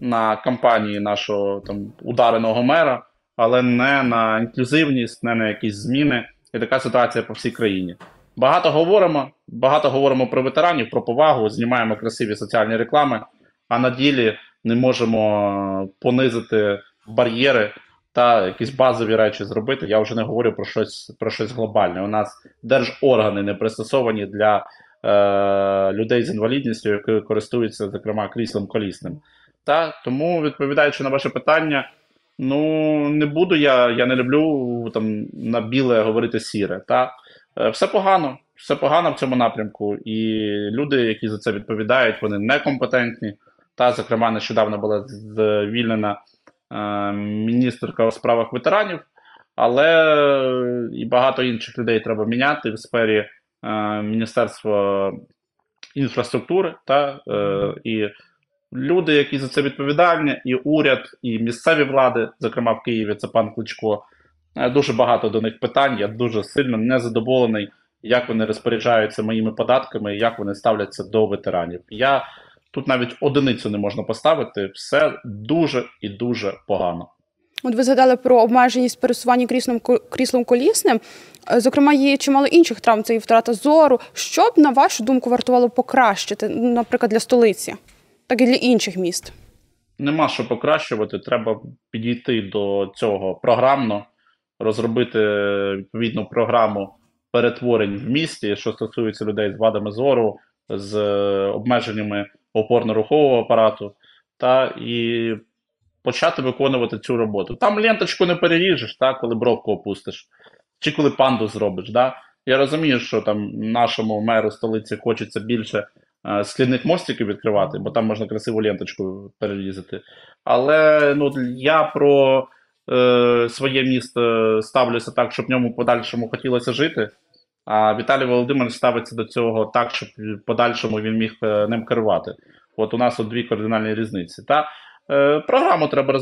на 0.00 0.36
кампанії 0.36 1.00
нашого 1.00 1.60
там 1.60 1.92
удареного 2.02 2.62
мера, 2.62 3.02
але 3.36 3.62
не 3.62 4.02
на 4.02 4.38
інклюзивність, 4.40 5.24
не 5.24 5.34
на 5.34 5.48
якісь 5.48 5.76
зміни. 5.76 6.28
І 6.54 6.58
така 6.58 6.80
ситуація 6.80 7.24
по 7.24 7.32
всій 7.32 7.50
країні. 7.50 7.96
Багато 8.36 8.70
говоримо, 8.70 9.30
багато 9.48 9.90
говоримо 9.90 10.26
про 10.26 10.42
ветеранів, 10.42 10.90
про 10.90 11.02
повагу, 11.02 11.48
знімаємо 11.48 11.96
красиві 11.96 12.36
соціальні 12.36 12.76
реклами, 12.76 13.20
а 13.68 13.78
на 13.78 13.90
ділі 13.90 14.38
не 14.64 14.74
можемо 14.74 15.88
понизити 16.00 16.80
бар'єри 17.06 17.72
та 18.12 18.46
якісь 18.46 18.70
базові 18.70 19.16
речі 19.16 19.44
зробити. 19.44 19.86
Я 19.86 19.98
вже 19.98 20.14
не 20.14 20.22
говорю 20.22 20.52
про 20.52 20.64
щось 20.64 21.16
про 21.20 21.30
щось 21.30 21.52
глобальне. 21.52 22.02
У 22.02 22.06
нас 22.06 22.42
держоргани 22.62 23.42
не 23.42 23.54
пристосовані 23.54 24.26
для 24.26 24.66
е, 25.04 25.92
людей 25.92 26.22
з 26.22 26.30
інвалідністю, 26.30 26.90
які 26.90 27.20
користуються, 27.20 27.90
зокрема, 27.90 28.28
кріслом 28.28 28.66
колісним. 28.66 29.20
Та 29.64 30.02
тому, 30.04 30.42
відповідаючи 30.42 31.04
на 31.04 31.10
ваше 31.10 31.28
питання, 31.28 31.90
ну 32.38 32.58
не 33.08 33.26
буду 33.26 33.56
я, 33.56 33.90
я 33.90 34.06
не 34.06 34.16
люблю 34.16 34.90
там 34.94 35.26
на 35.32 35.60
біле 35.60 36.02
говорити 36.02 36.40
сіре. 36.40 36.80
Та 36.88 37.12
е, 37.58 37.70
все 37.70 37.86
погано, 37.86 38.38
все 38.54 38.76
погано 38.76 39.10
в 39.12 39.14
цьому 39.14 39.36
напрямку, 39.36 39.96
і 40.04 40.40
люди, 40.70 40.96
які 40.96 41.28
за 41.28 41.38
це 41.38 41.52
відповідають, 41.52 42.22
вони 42.22 42.38
некомпетентні. 42.38 43.34
Та, 43.76 43.92
зокрема, 43.92 44.30
нещодавно 44.30 44.78
була 44.78 45.04
звільнена 45.06 46.20
е, 46.70 47.12
міністерка 47.12 48.06
у 48.06 48.10
справах 48.10 48.52
ветеранів, 48.52 49.00
але 49.56 50.90
і 50.92 51.04
багато 51.04 51.42
інших 51.42 51.78
людей 51.78 52.00
треба 52.00 52.26
міняти 52.26 52.70
в 52.70 52.78
сфері 52.78 53.28
е, 53.62 54.02
Міністерства 54.02 55.12
інфраструктури. 55.94 56.74
Та, 56.86 57.20
е, 57.28 57.74
І 57.84 58.08
люди, 58.72 59.14
які 59.14 59.38
за 59.38 59.48
це 59.48 59.62
відповідальні, 59.62 60.40
і 60.44 60.54
уряд, 60.54 61.00
і 61.22 61.38
місцеві 61.38 61.84
влади, 61.84 62.28
зокрема 62.38 62.72
в 62.72 62.82
Києві, 62.82 63.14
це 63.14 63.28
пан 63.28 63.54
Кличко. 63.54 64.04
Е, 64.56 64.70
дуже 64.70 64.92
багато 64.92 65.28
до 65.28 65.40
них 65.40 65.60
питань. 65.60 65.98
Я 65.98 66.08
дуже 66.08 66.44
сильно 66.44 66.76
незадоволений, 66.76 67.68
як 68.02 68.28
вони 68.28 68.44
розпоряджаються 68.44 69.22
моїми 69.22 69.52
податками 69.52 70.16
як 70.16 70.38
вони 70.38 70.54
ставляться 70.54 71.04
до 71.04 71.26
ветеранів. 71.26 71.80
Я 71.88 72.24
Тут 72.74 72.88
навіть 72.88 73.16
одиницю 73.20 73.70
не 73.70 73.78
можна 73.78 74.02
поставити, 74.02 74.70
все 74.74 75.12
дуже 75.24 75.84
і 76.00 76.08
дуже 76.08 76.54
погано. 76.68 77.08
От 77.62 77.74
ви 77.74 77.82
згадали 77.82 78.16
про 78.16 78.42
обмеженість 78.42 79.00
пересування 79.00 79.46
кріслом 79.46 79.80
кріслом 80.10 80.44
колісним. 80.44 81.00
Е, 81.52 81.60
зокрема, 81.60 81.92
є 81.92 82.16
чимало 82.16 82.46
інших 82.46 82.80
травм, 82.80 83.02
це 83.02 83.14
і 83.14 83.18
втрата 83.18 83.52
зору. 83.52 84.00
Що 84.12 84.42
б, 84.42 84.52
на 84.56 84.70
вашу 84.70 85.04
думку, 85.04 85.30
вартувало 85.30 85.70
покращити, 85.70 86.48
наприклад, 86.48 87.10
для 87.10 87.20
столиці, 87.20 87.74
так 88.26 88.40
і 88.40 88.46
для 88.46 88.54
інших 88.54 88.96
міст? 88.96 89.32
Нема 89.98 90.28
що 90.28 90.48
покращувати. 90.48 91.18
Треба 91.18 91.60
підійти 91.90 92.42
до 92.42 92.92
цього 92.96 93.34
програмно, 93.34 94.04
розробити 94.58 95.18
відповідну 95.76 96.26
програму 96.26 96.94
перетворень 97.32 97.96
в 97.96 98.10
місті, 98.10 98.56
що 98.56 98.72
стосується 98.72 99.24
людей 99.24 99.54
з 99.54 99.58
вадами 99.58 99.92
зору, 99.92 100.38
з 100.68 100.98
обмеженнями 101.46 102.26
опорно-рухового 102.54 103.40
апарату, 103.40 103.94
та 104.36 104.74
і 104.80 105.34
почати 106.02 106.42
виконувати 106.42 106.98
цю 106.98 107.16
роботу. 107.16 107.54
Там 107.54 107.78
ленточку 107.80 108.26
не 108.26 108.36
переріжеш, 108.36 108.96
та, 108.96 109.14
коли 109.14 109.34
бровку 109.34 109.72
опустиш, 109.72 110.28
чи 110.78 110.92
коли 110.92 111.10
панду 111.10 111.46
зробиш. 111.46 111.90
Да? 111.90 112.16
Я 112.46 112.58
розумію, 112.58 113.00
що 113.00 113.20
там 113.20 113.50
нашому 113.52 114.20
меру 114.20 114.50
столиці 114.50 114.96
хочеться 114.96 115.40
більше 115.40 115.86
е, 116.26 116.44
скляних 116.44 116.84
мостиків 116.84 117.26
відкривати, 117.26 117.78
бо 117.78 117.90
там 117.90 118.06
можна 118.06 118.26
красиву 118.26 118.62
ленточку 118.62 119.32
перерізати. 119.38 120.00
Але 120.44 121.14
ну, 121.14 121.32
я 121.56 121.82
про 121.84 122.46
е, 122.92 123.48
своє 123.50 123.82
місто 123.82 124.62
ставлюся 124.62 125.10
так, 125.10 125.32
щоб 125.32 125.46
в 125.46 125.50
ньому 125.50 125.74
подальшому 125.74 126.28
хотілося 126.28 126.72
жити. 126.72 127.10
А 127.64 127.94
Віталій 127.94 128.24
Володимирович 128.24 128.74
ставиться 128.74 129.16
до 129.16 129.24
цього 129.24 129.66
так, 129.66 129.90
щоб 129.90 130.08
в 130.18 130.46
подальшому 130.46 131.00
він 131.00 131.16
міг 131.16 131.32
е, 131.42 131.68
ним 131.68 131.84
керувати. 131.84 132.34
От 132.76 132.94
у 132.94 132.98
нас 132.98 133.20
от 133.20 133.28
дві 133.28 133.42
кардинальні 133.42 133.94
різниці. 133.94 134.42
Та 134.48 134.68
е, 135.10 135.40
Програму 135.40 135.88
треба 135.88 136.12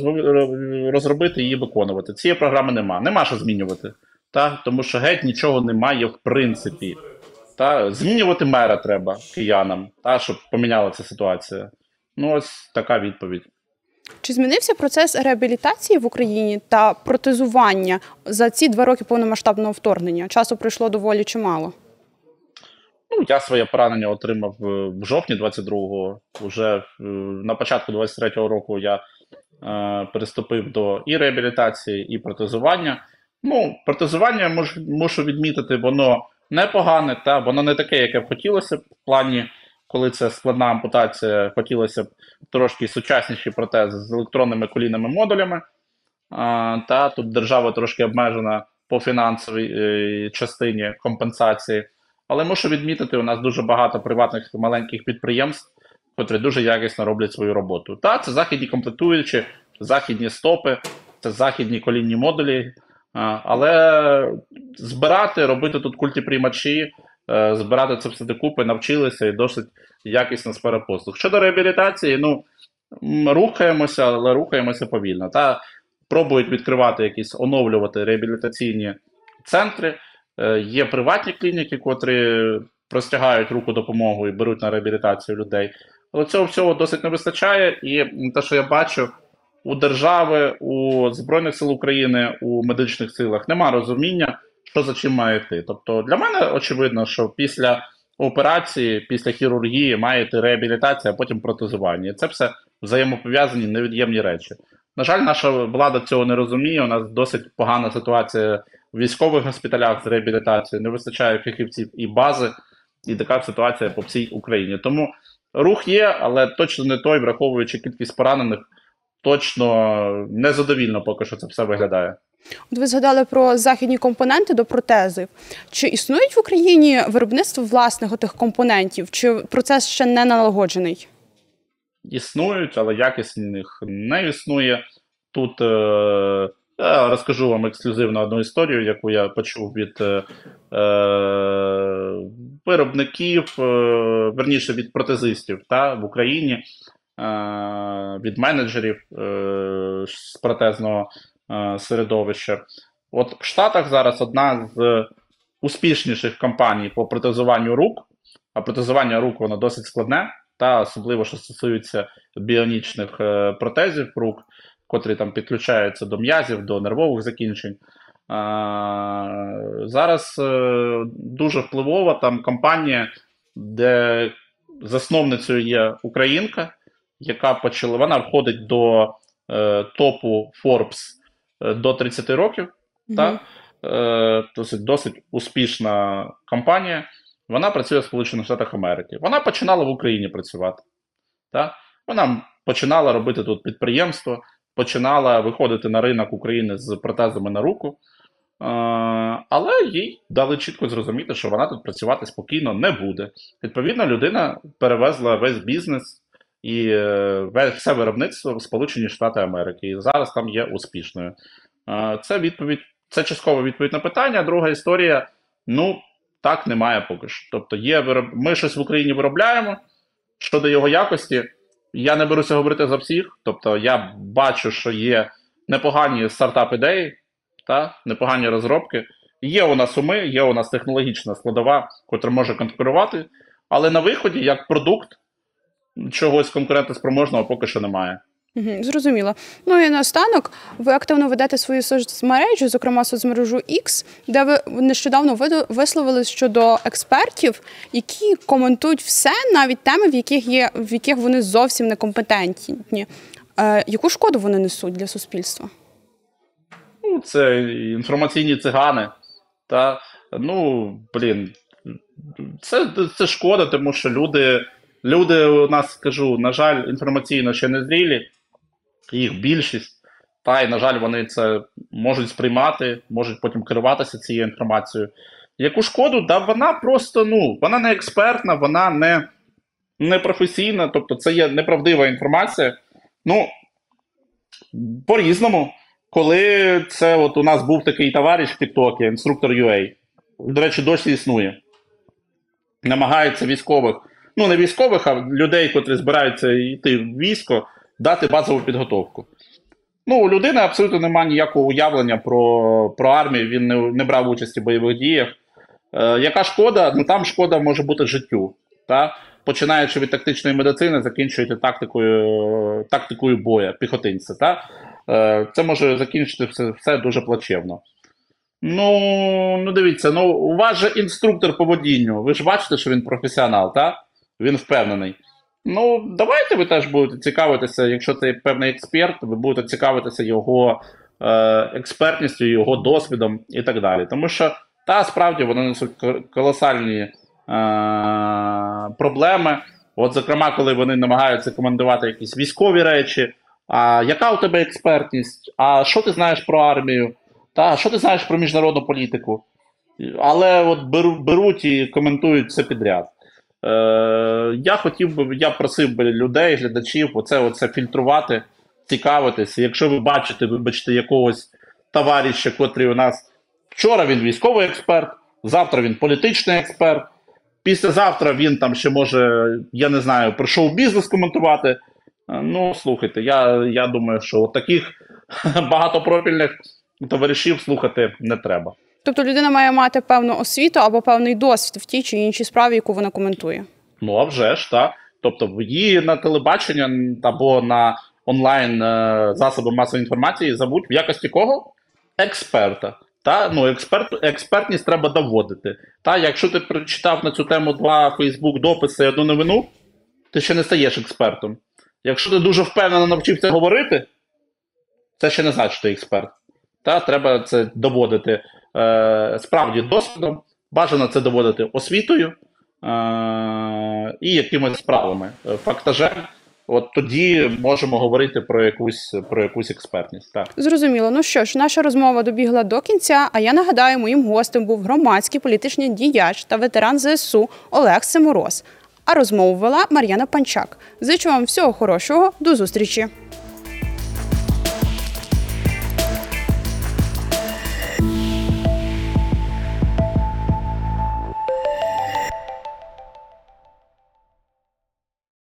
розробити 0.92 1.40
і 1.40 1.44
її 1.44 1.56
виконувати. 1.56 2.12
Цієї 2.12 2.38
програми 2.38 2.72
нема. 2.72 3.00
Нема 3.00 3.24
що 3.24 3.36
змінювати. 3.36 3.92
Та? 4.30 4.58
Тому 4.64 4.82
що 4.82 4.98
геть 4.98 5.24
нічого 5.24 5.60
немає 5.60 6.06
в 6.06 6.18
принципі. 6.24 6.94
Та? 7.58 7.90
Змінювати 7.90 8.44
мера 8.44 8.76
треба 8.76 9.16
киянам, 9.34 9.88
та? 10.04 10.18
щоб 10.18 10.36
помінялася 10.50 11.02
ситуація. 11.02 11.70
Ну, 12.16 12.32
ось 12.32 12.70
така 12.74 12.98
відповідь. 12.98 13.42
Чи 14.20 14.32
змінився 14.32 14.74
процес 14.74 15.16
реабілітації 15.16 15.98
в 15.98 16.06
Україні 16.06 16.60
та 16.68 16.94
протезування 16.94 18.00
за 18.24 18.50
ці 18.50 18.68
два 18.68 18.84
роки 18.84 19.04
повномасштабного 19.04 19.72
вторгнення? 19.72 20.28
Часу 20.28 20.56
пройшло 20.56 20.88
доволі 20.88 21.24
чимало. 21.24 21.72
Ну, 23.10 23.26
я 23.28 23.40
своє 23.40 23.64
поранення 23.64 24.08
отримав 24.08 24.56
в 24.60 25.04
жовтні 25.04 25.36
22-го. 25.36 26.20
Уже 26.40 26.76
е, 26.76 26.82
на 27.44 27.54
початку 27.54 27.92
23-го 27.92 28.48
року 28.48 28.78
я 28.78 28.94
е, 28.94 29.00
переступив 30.12 30.72
до 30.72 31.02
і 31.06 31.16
реабілітації, 31.16 32.14
і 32.14 32.18
протезування. 32.18 33.04
Ну, 33.42 33.74
протезування 33.86 34.48
муж, 34.48 34.78
мушу 34.88 35.24
відмітити, 35.24 35.76
воно 35.76 36.22
непогане, 36.50 37.22
та 37.24 37.38
воно 37.38 37.62
не 37.62 37.74
таке, 37.74 37.96
яке 37.96 38.20
б 38.20 38.28
хотілося 38.28 38.76
в 38.76 38.82
плані 39.06 39.44
коли 39.92 40.10
це 40.10 40.30
складна 40.30 40.64
ампутація, 40.64 41.52
хотілося 41.54 42.02
б 42.02 42.06
трошки 42.52 42.88
сучасніші 42.88 43.50
протези 43.50 43.98
з 43.98 44.12
електронними 44.12 44.66
колінними 44.66 45.08
модулями. 45.08 45.62
Та 46.88 47.12
тут 47.16 47.32
держава 47.32 47.72
трошки 47.72 48.04
обмежена 48.04 48.64
по 48.88 49.00
фінансовій 49.00 49.74
е, 49.76 50.30
частині 50.30 50.94
компенсації. 50.98 51.88
Але 52.28 52.44
мушу 52.44 52.68
відмітити, 52.68 53.16
у 53.16 53.22
нас 53.22 53.40
дуже 53.40 53.62
багато 53.62 54.00
приватних 54.00 54.50
маленьких 54.54 55.04
підприємств, 55.04 55.72
котрі 56.16 56.38
дуже 56.38 56.62
якісно 56.62 57.04
роблять 57.04 57.32
свою 57.32 57.54
роботу. 57.54 57.96
Та 57.96 58.18
це 58.18 58.32
західні 58.32 58.66
комплектуючі, 58.66 59.44
західні 59.80 60.30
стопи, 60.30 60.78
це 61.20 61.30
західні 61.30 61.80
колінні 61.80 62.16
модулі. 62.16 62.74
Але 63.44 64.32
збирати, 64.76 65.46
робити 65.46 65.80
тут 65.80 65.96
культіприймачі, 65.96 66.92
збирати 67.52 67.96
це 67.96 68.08
все 68.08 68.24
докупи, 68.24 68.64
навчилися 68.64 69.26
і 69.26 69.32
досить 69.32 69.66
якісно 70.04 70.52
сфера 70.52 70.78
послуг. 70.78 71.16
Щодо 71.16 71.40
реабілітації, 71.40 72.18
ну 72.18 72.44
рухаємося, 73.32 74.06
але 74.06 74.34
рухаємося 74.34 74.86
повільно. 74.86 75.28
Та 75.28 75.60
Пробують 76.12 76.48
відкривати 76.48 77.02
якісь 77.02 77.36
оновлювати 77.40 78.04
реабілітаційні 78.04 78.94
центри. 79.44 79.94
Е, 80.38 80.60
є 80.60 80.84
приватні 80.84 81.32
клініки, 81.32 81.78
котрі 81.78 82.40
простягають 82.88 83.52
руку 83.52 83.72
допомогу 83.72 84.28
і 84.28 84.32
беруть 84.32 84.62
на 84.62 84.70
реабілітацію 84.70 85.38
людей. 85.38 85.70
Але 86.12 86.24
цього 86.24 86.44
всього 86.44 86.74
досить 86.74 87.04
не 87.04 87.10
вистачає. 87.10 87.78
І 87.82 88.04
те, 88.30 88.42
що 88.42 88.54
я 88.54 88.62
бачу, 88.62 89.08
у 89.64 89.74
держави, 89.74 90.56
у 90.60 91.08
Збройних 91.12 91.54
сил 91.56 91.72
України, 91.72 92.38
у 92.40 92.64
медичних 92.64 93.10
силах 93.10 93.48
немає 93.48 93.72
розуміння 93.72 94.38
що 94.72 94.82
за 94.82 94.94
чим 94.94 95.12
має 95.12 95.36
йти. 95.36 95.64
Тобто 95.66 96.02
для 96.02 96.16
мене 96.16 96.46
очевидно, 96.46 97.06
що 97.06 97.28
після 97.28 97.88
операції, 98.18 99.00
після 99.00 99.32
хірургії 99.32 99.96
має 99.96 100.22
йти 100.22 100.40
реабілітація, 100.40 101.14
а 101.14 101.16
потім 101.16 101.40
протезування. 101.40 102.14
Це 102.14 102.26
все 102.26 102.50
взаємопов'язані 102.82 103.66
невід'ємні 103.66 104.20
речі. 104.20 104.54
На 104.96 105.04
жаль, 105.04 105.20
наша 105.20 105.50
влада 105.50 106.00
цього 106.00 106.26
не 106.26 106.36
розуміє. 106.36 106.82
У 106.82 106.86
нас 106.86 107.10
досить 107.10 107.56
погана 107.56 107.90
ситуація 107.90 108.64
в 108.92 108.98
військових 108.98 109.44
госпіталях 109.44 110.04
з 110.04 110.06
реабілітацією, 110.06 110.82
не 110.82 110.90
вистачає 110.90 111.38
фахівців 111.38 111.90
і 111.94 112.06
бази. 112.06 112.50
І 113.08 113.14
така 113.14 113.42
ситуація 113.42 113.90
по 113.90 114.00
всій 114.00 114.26
Україні. 114.26 114.78
Тому 114.78 115.08
рух 115.54 115.88
є, 115.88 116.16
але 116.20 116.46
точно 116.46 116.84
не 116.84 116.98
той, 116.98 117.18
враховуючи 117.18 117.78
кількість 117.78 118.16
поранених, 118.16 118.58
точно 119.22 120.26
незадовільно 120.30 121.02
поки 121.02 121.24
що 121.24 121.36
це 121.36 121.46
все 121.46 121.64
виглядає. 121.64 122.16
От 122.72 122.78
ви 122.78 122.86
згадали 122.86 123.24
про 123.24 123.56
західні 123.56 123.98
компоненти 123.98 124.54
до 124.54 124.64
протезів. 124.64 125.28
Чи 125.70 125.88
існують 125.88 126.36
в 126.36 126.40
Україні 126.40 127.00
виробництво 127.08 127.64
власних 127.64 128.18
тих 128.18 128.34
компонентів, 128.34 129.10
чи 129.10 129.34
процес 129.34 129.88
ще 129.88 130.06
не 130.06 130.24
налагоджений? 130.24 131.08
Існують, 132.04 132.78
але 132.78 132.94
якісних 132.94 133.78
не 133.86 134.28
існує. 134.28 134.84
Тут 135.32 135.60
е, 135.60 136.48
я 136.78 137.08
розкажу 137.08 137.48
вам 137.48 137.66
ексклюзивно 137.66 138.22
одну 138.22 138.40
історію, 138.40 138.84
яку 138.84 139.10
я 139.10 139.28
почув 139.28 139.72
від 139.72 140.00
е, 140.00 140.22
виробників, 142.66 143.56
е, 143.58 143.62
верніше 144.34 144.72
від 144.72 144.92
протезистів 144.92 145.60
та, 145.68 145.94
в 145.94 146.04
Україні, 146.04 146.52
е, 146.52 146.62
від 148.24 148.38
менеджерів 148.38 148.96
е, 149.18 150.04
з 150.08 150.40
протезного 150.42 151.08
е, 151.50 151.78
середовища. 151.78 152.64
От 153.12 153.40
в 153.40 153.44
Штатах 153.44 153.88
зараз 153.88 154.22
одна 154.22 154.68
з 154.74 155.06
успішніших 155.60 156.38
компаній 156.38 156.88
по 156.88 157.06
протезуванню 157.06 157.76
рук, 157.76 158.08
а 158.54 158.62
протезування 158.62 159.20
рук 159.20 159.40
воно 159.40 159.56
досить 159.56 159.84
складне, 159.84 160.30
та 160.56 160.80
особливо 160.80 161.24
що 161.24 161.36
стосується 161.36 162.08
біонічних 162.36 163.20
е, 163.20 163.52
протезів 163.52 164.12
рук 164.16 164.42
котрі 164.92 165.14
там 165.14 165.32
підключаються 165.32 166.06
до 166.06 166.18
м'язів, 166.18 166.66
до 166.66 166.80
нервових 166.80 167.22
закінчень. 167.22 167.76
Зараз 169.84 170.36
е, 170.38 171.04
дуже 171.14 171.60
впливова 171.60 172.14
там 172.14 172.42
компанія, 172.42 173.12
де 173.56 174.30
засновницею 174.82 175.60
є 175.60 175.94
Українка, 176.02 176.74
яка 177.20 177.54
почала, 177.54 177.96
вона 177.96 178.16
входить 178.16 178.66
до 178.66 179.14
топу 179.98 180.50
Forbes 180.64 181.00
до 181.62 181.94
30 181.94 182.30
років. 182.30 182.64
Mm-hmm. 182.64 183.16
Так? 183.16 183.40
Е, 183.84 184.44
досить, 184.56 184.84
досить 184.84 185.14
успішна 185.30 186.26
компанія. 186.46 187.04
Вона 187.48 187.70
працює 187.70 187.98
в 187.98 188.04
Сполучених 188.04 188.46
Штатах 188.46 188.74
Америки. 188.74 189.18
Вона 189.20 189.40
починала 189.40 189.84
в 189.84 189.88
Україні 189.88 190.28
працювати. 190.28 190.82
Так? 191.52 191.72
Вона 192.08 192.42
починала 192.66 193.12
робити 193.12 193.44
тут 193.44 193.62
підприємство, 193.62 194.42
починала 194.74 195.40
виходити 195.40 195.88
на 195.88 196.00
ринок 196.00 196.32
України 196.32 196.78
з 196.78 196.96
протезами 196.96 197.50
на 197.50 197.62
руку, 197.62 197.98
але 199.48 199.72
їй 199.92 200.20
дали 200.30 200.56
чітко 200.56 200.88
зрозуміти, 200.88 201.34
що 201.34 201.48
вона 201.48 201.66
тут 201.66 201.82
працювати 201.82 202.26
спокійно 202.26 202.74
не 202.74 202.90
буде. 202.90 203.30
Відповідно, 203.62 204.06
людина 204.06 204.58
перевезла 204.78 205.36
весь 205.36 205.58
бізнес 205.58 206.21
і 206.62 206.88
е, 206.88 207.72
все 207.76 207.92
виробництво 207.92 208.54
в 208.54 208.62
Сполучені 208.62 209.08
Штати 209.08 209.40
Америки, 209.40 209.86
і 209.86 210.00
зараз 210.00 210.32
там 210.32 210.48
є 210.48 210.64
успішною. 210.64 211.34
Це 212.22 212.38
відповідь, 212.38 212.80
це 213.08 213.22
часткова 213.22 213.62
відповідь 213.62 213.92
на 213.92 213.98
питання. 213.98 214.42
Друга 214.42 214.68
історія: 214.68 215.28
ну 215.66 216.02
так 216.40 216.66
немає 216.66 217.00
поки 217.00 217.28
що. 217.28 217.48
Тобто, 217.52 217.76
є 217.76 218.00
вироб... 218.00 218.26
ми 218.32 218.54
щось 218.54 218.76
в 218.76 218.80
Україні 218.80 219.12
виробляємо 219.12 219.76
щодо 220.38 220.68
його 220.68 220.88
якості. 220.88 221.44
Я 221.92 222.16
не 222.16 222.26
беруся 222.26 222.54
говорити 222.54 222.86
за 222.86 222.96
всіх. 222.96 223.38
Тобто, 223.42 223.76
я 223.76 224.14
бачу, 224.16 224.70
що 224.70 224.90
є 224.90 225.30
непогані 225.68 226.28
стартап-ідеї, 226.28 227.12
та 227.66 227.98
непогані 228.06 228.48
розробки. 228.48 229.04
Є 229.42 229.64
у 229.64 229.74
нас 229.74 229.98
уми, 229.98 230.26
є 230.26 230.42
у 230.42 230.54
нас 230.54 230.68
технологічна 230.68 231.34
складова, 231.34 231.88
котра 232.06 232.30
може 232.30 232.54
конкурувати, 232.54 233.24
але 233.68 233.90
на 233.90 234.00
виході, 234.00 234.44
як 234.44 234.68
продукт, 234.68 235.08
чогось 236.10 236.50
конкурентоспроможного 236.50 237.44
поки 237.44 237.66
що 237.66 237.80
немає. 237.80 238.20
Угу, 238.56 238.82
Зрозуміло. 238.82 239.34
Ну 239.66 239.80
і 239.80 239.90
наостанок 239.90 240.52
ви 240.78 240.92
активно 240.92 241.28
ведете 241.28 241.58
свою 241.58 241.82
соцмережу, 241.82 242.68
зокрема 242.68 243.04
соцмережу 243.04 243.56
X, 243.56 244.04
де 244.26 244.44
ви 244.44 244.58
нещодавно 244.66 245.38
висловили 245.68 246.24
щодо 246.24 246.78
експертів, 246.84 247.60
які 247.92 248.36
коментують 248.46 249.00
все, 249.02 249.30
навіть 249.52 249.78
теми, 249.78 250.08
в 250.08 250.14
яких 250.14 250.46
є 250.46 250.70
в 250.74 250.92
яких 250.92 251.16
вони 251.16 251.42
зовсім 251.42 251.88
некомпетентні. 251.88 253.06
Е, 253.60 253.84
Яку 253.86 254.10
шкоду 254.10 254.38
вони 254.38 254.58
несуть 254.58 254.92
для 254.94 255.06
суспільства? 255.06 255.68
Ну, 257.02 257.20
це 257.20 257.62
інформаційні 257.72 258.56
цигани. 258.56 259.08
Та 259.66 260.00
ну 260.38 260.90
блін, 261.14 261.52
це 262.60 262.88
це 263.18 263.26
шкода, 263.26 263.66
тому 263.66 263.92
що 263.92 264.10
люди. 264.10 264.60
Люди 265.04 265.44
у 265.44 265.68
нас 265.68 265.92
скажу, 265.92 266.38
на 266.38 266.52
жаль, 266.52 266.88
інформаційно 266.88 267.52
ще 267.52 267.68
не 267.68 267.84
зрілі 267.84 268.28
їх 269.12 269.40
більшість. 269.40 270.02
Та 270.42 270.62
й, 270.62 270.68
на 270.68 270.78
жаль, 270.78 270.98
вони 270.98 271.26
це 271.26 271.60
можуть 271.90 272.28
сприймати, 272.28 272.98
можуть 273.10 273.40
потім 273.40 273.62
керуватися 273.62 274.18
цією 274.18 274.44
інформацією. 274.44 275.10
Яку 275.58 275.82
шкоду? 275.82 276.20
Да 276.20 276.38
вона 276.38 276.72
просто 276.72 277.24
ну, 277.24 277.58
вона 277.60 277.78
не 277.78 277.92
експертна, 277.92 278.54
вона 278.54 278.90
не 278.90 279.28
не 279.98 280.18
професійна, 280.18 280.88
тобто 280.88 281.14
це 281.14 281.32
є 281.32 281.48
неправдива 281.48 282.06
інформація. 282.06 282.76
Ну, 283.24 283.46
по-різному, 285.06 285.72
коли 286.10 286.84
це 286.88 287.16
от 287.16 287.36
у 287.36 287.42
нас 287.42 287.62
був 287.62 287.84
такий 287.84 288.10
товариш 288.10 288.50
в 288.50 288.58
Тіктокі, 288.58 289.04
інструктор 289.04 289.50
UA, 289.50 289.92
до 290.38 290.60
речі, 290.60 290.82
досі 290.82 291.12
існує. 291.12 291.60
Намагається 292.82 293.46
військових, 293.46 293.96
ну 294.36 294.46
не 294.46 294.56
військових, 294.56 295.06
а 295.06 295.14
людей, 295.14 295.68
котрі 295.68 295.96
збираються 295.96 296.52
йти 296.52 296.96
в 296.96 297.18
військо 297.18 297.66
дати 297.98 298.26
базову 298.26 298.60
підготовку. 298.60 299.26
Ну, 300.06 300.16
у 300.16 300.30
людини 300.30 300.60
абсолютно 300.60 301.00
немає 301.00 301.28
ніякого 301.28 301.66
уявлення 301.66 302.16
про 302.16 302.90
про 302.90 303.10
армію, 303.10 303.48
він 303.48 303.66
не 303.66 303.76
не 303.76 304.04
брав 304.04 304.28
участі 304.28 304.60
в 304.60 304.62
бойових 304.62 304.98
діях. 304.98 305.28
Е, 305.92 306.18
Яка 306.20 306.44
шкода? 306.44 306.92
Ну 306.96 307.04
там 307.04 307.24
шкода 307.24 307.58
може 307.58 307.82
бути 307.82 308.06
життю. 308.06 308.54
Та? 308.88 309.16
Починаючи 309.44 310.00
від 310.00 310.10
тактичної 310.10 310.56
медицини, 310.56 311.02
закінчуєте 311.02 311.56
тактикою 311.56 312.84
тактикою 312.90 313.36
боя, 313.36 313.72
піхотинця. 313.80 314.34
Та? 314.34 314.68
Е, 315.08 315.46
Це 315.52 315.62
може 315.62 315.96
закінчити 315.96 316.44
все 316.44 316.70
все 316.70 316.98
дуже 316.98 317.20
плачевно. 317.20 317.80
Ну, 318.62 319.56
ну 319.64 319.72
дивіться, 319.72 320.12
ну 320.12 320.32
у 320.32 320.56
вас 320.56 320.76
же 320.76 320.88
інструктор 320.88 321.56
по 321.56 321.64
водінню. 321.64 322.22
Ви 322.22 322.34
ж 322.34 322.44
бачите, 322.44 322.76
що 322.76 322.90
він 322.90 323.02
професіонал, 323.02 323.74
так? 323.74 323.94
Він 324.42 324.56
впевнений. 324.56 325.14
Ну, 325.64 326.04
давайте 326.18 326.54
ви 326.56 326.66
теж 326.66 326.86
будете 326.86 327.18
цікавитися, 327.18 327.86
якщо 327.86 328.14
це 328.14 328.32
певний 328.32 328.70
експерт, 328.70 329.16
ви 329.22 329.36
будете 329.36 329.68
цікавитися 329.68 330.22
його 330.22 330.80
е, 331.20 331.30
експертністю, 331.74 332.44
його 332.44 332.76
досвідом 332.76 333.40
і 333.48 333.62
так 333.62 333.80
далі. 333.80 334.06
Тому 334.10 334.28
що 334.28 334.52
та 334.86 335.04
справді 335.04 335.44
вони 335.44 335.62
несуть 335.62 335.90
колосальні 336.34 336.98
е, 336.98 337.10
проблеми. 338.98 339.58
От, 339.96 340.12
зокрема, 340.12 340.50
коли 340.50 340.72
вони 340.72 340.96
намагаються 340.96 341.50
командувати 341.50 342.06
якісь 342.06 342.38
військові 342.38 342.82
речі. 342.82 343.32
А 343.68 344.02
яка 344.06 344.32
у 344.32 344.36
тебе 344.36 344.62
експертність? 344.62 345.54
А 345.56 345.84
що 345.84 346.02
ти 346.02 346.12
знаєш 346.12 346.40
про 346.40 346.60
армію? 346.60 347.14
Та 347.52 347.76
що 347.76 347.90
ти 347.90 347.98
знаєш 347.98 348.24
про 348.24 348.38
міжнародну 348.38 348.86
політику? 348.86 349.44
Але 350.18 350.64
от 350.64 350.82
беруть 351.20 351.64
і 351.64 351.86
коментують 351.86 352.48
все 352.48 352.62
підряд. 352.62 353.08
Е, 353.64 354.54
Я 354.56 354.76
хотів 354.76 355.14
би, 355.16 355.36
я 355.36 355.50
просив 355.50 355.94
би 355.96 356.04
людей, 356.04 356.54
глядачів, 356.56 357.10
оце 357.14 357.38
оце 357.38 357.68
фільтрувати, 357.68 358.42
цікавитися. 358.86 359.62
Якщо 359.62 359.88
ви 359.88 360.00
бачите, 360.00 360.46
вибачте, 360.46 360.92
якогось 360.92 361.50
товариша, 361.90 362.50
котрий 362.50 362.88
у 362.88 362.94
нас 362.94 363.32
вчора 363.70 364.06
він 364.06 364.20
військовий 364.20 364.66
експерт, 364.66 365.10
завтра 365.44 365.82
він 365.82 365.94
політичний 365.94 366.56
експерт, 366.58 367.04
післязавтра 367.62 368.32
він 368.32 368.56
там 368.56 368.74
ще 368.74 368.90
може, 368.90 369.50
я 369.72 369.88
не 369.88 370.00
знаю, 370.00 370.36
про 370.36 370.46
шоу-бізнес 370.46 371.08
коментувати. 371.08 371.68
Е, 371.68 371.78
ну, 372.42 372.74
слухайте, 372.74 373.22
я 373.22 373.64
я 373.64 373.86
думаю, 373.86 374.20
що 374.20 374.46
таких 374.46 374.92
багатопрофільних 375.70 376.50
товаришів 377.10 377.60
слухати 377.60 378.12
не 378.20 378.36
треба. 378.36 378.72
Тобто 379.04 379.24
людина 379.24 379.50
має 379.50 379.72
мати 379.72 380.00
певну 380.00 380.38
освіту 380.38 380.80
або 380.80 381.02
певний 381.02 381.34
досвід 381.34 381.82
в 381.82 381.84
тій 381.84 382.02
чи 382.02 382.16
іншій 382.16 382.44
справі, 382.44 382.74
яку 382.74 382.92
вона 382.92 383.10
коментує. 383.10 383.64
Ну 384.00 384.16
а 384.16 384.24
вже 384.24 384.56
ж 384.56 384.70
так. 384.70 384.90
Тобто, 385.20 385.56
її 385.60 386.00
на 386.00 386.16
телебачення 386.16 387.16
або 387.22 387.62
на 387.62 387.96
онлайн 388.26 388.82
е, 388.82 389.32
засоби 389.34 389.72
масової 389.72 390.02
інформації 390.02 390.54
забудь 390.56 390.86
в 390.90 390.92
якості 390.92 391.28
кого? 391.28 391.72
Експерта. 392.18 392.96
Та 393.24 393.48
ну 393.48 393.66
експерт, 393.66 394.24
експертність 394.24 394.86
треба 394.86 395.08
доводити. 395.08 395.76
Та 396.02 396.16
якщо 396.16 396.48
ти 396.48 396.60
прочитав 396.60 397.24
на 397.24 397.30
цю 397.30 397.44
тему 397.44 397.72
два 397.72 398.10
Фейсбук 398.10 398.60
дописи 398.60 399.04
і 399.04 399.06
одну 399.06 399.24
новину, 399.24 399.66
ти 400.30 400.40
ще 400.40 400.54
не 400.54 400.64
стаєш 400.64 400.98
експертом. 400.98 401.56
Якщо 402.04 402.30
ти 402.30 402.38
дуже 402.38 402.62
впевнено 402.62 403.06
навчився 403.06 403.50
говорити, 403.50 404.06
це 405.18 405.30
ще 405.30 405.42
не 405.42 405.52
значить, 405.52 405.72
що 405.72 405.82
ти 405.82 405.92
експерт. 405.92 406.30
Та 406.82 407.00
треба 407.00 407.38
це 407.40 407.70
доводити 407.74 408.42
е, 408.76 409.38
справді 409.42 409.82
досвідом. 409.82 410.40
Бажано 410.72 411.06
це 411.06 411.20
доводити 411.20 411.64
освітою, 411.72 412.32
е, 412.84 414.16
і 414.20 414.34
якимись 414.34 414.78
справами. 414.78 415.30
Фактажем, 415.64 416.10
от 416.66 416.92
тоді 416.94 417.50
можемо 417.60 417.98
говорити 417.98 418.40
про 418.40 418.64
якусь 418.64 419.16
про 419.30 419.42
якусь 419.42 419.70
експертність. 419.70 420.32
Так. 420.32 420.48
Зрозуміло. 420.56 421.10
Ну 421.10 421.22
що 421.22 421.44
ж, 421.44 421.58
наша 421.58 421.82
розмова 421.82 422.22
добігла 422.22 422.64
до 422.64 422.80
кінця. 422.80 423.28
А 423.32 423.40
я 423.40 423.52
нагадаю, 423.52 423.98
моїм 423.98 424.24
гостем 424.26 424.66
був 424.66 424.82
громадський 424.82 425.40
політичний 425.40 425.88
діяч 425.88 426.44
та 426.44 426.56
ветеран 426.56 426.98
ЗСУ 426.98 427.48
Олег 427.70 428.04
Семороз. 428.04 428.64
А 429.04 429.14
розмову 429.14 429.54
вела 429.54 429.86
Мар'яна 429.90 430.26
Панчак. 430.26 430.78
Зичу 431.00 431.28
вам 431.28 431.44
всього 431.44 431.72
хорошого. 431.72 432.32
До 432.40 432.56
зустрічі. 432.56 433.06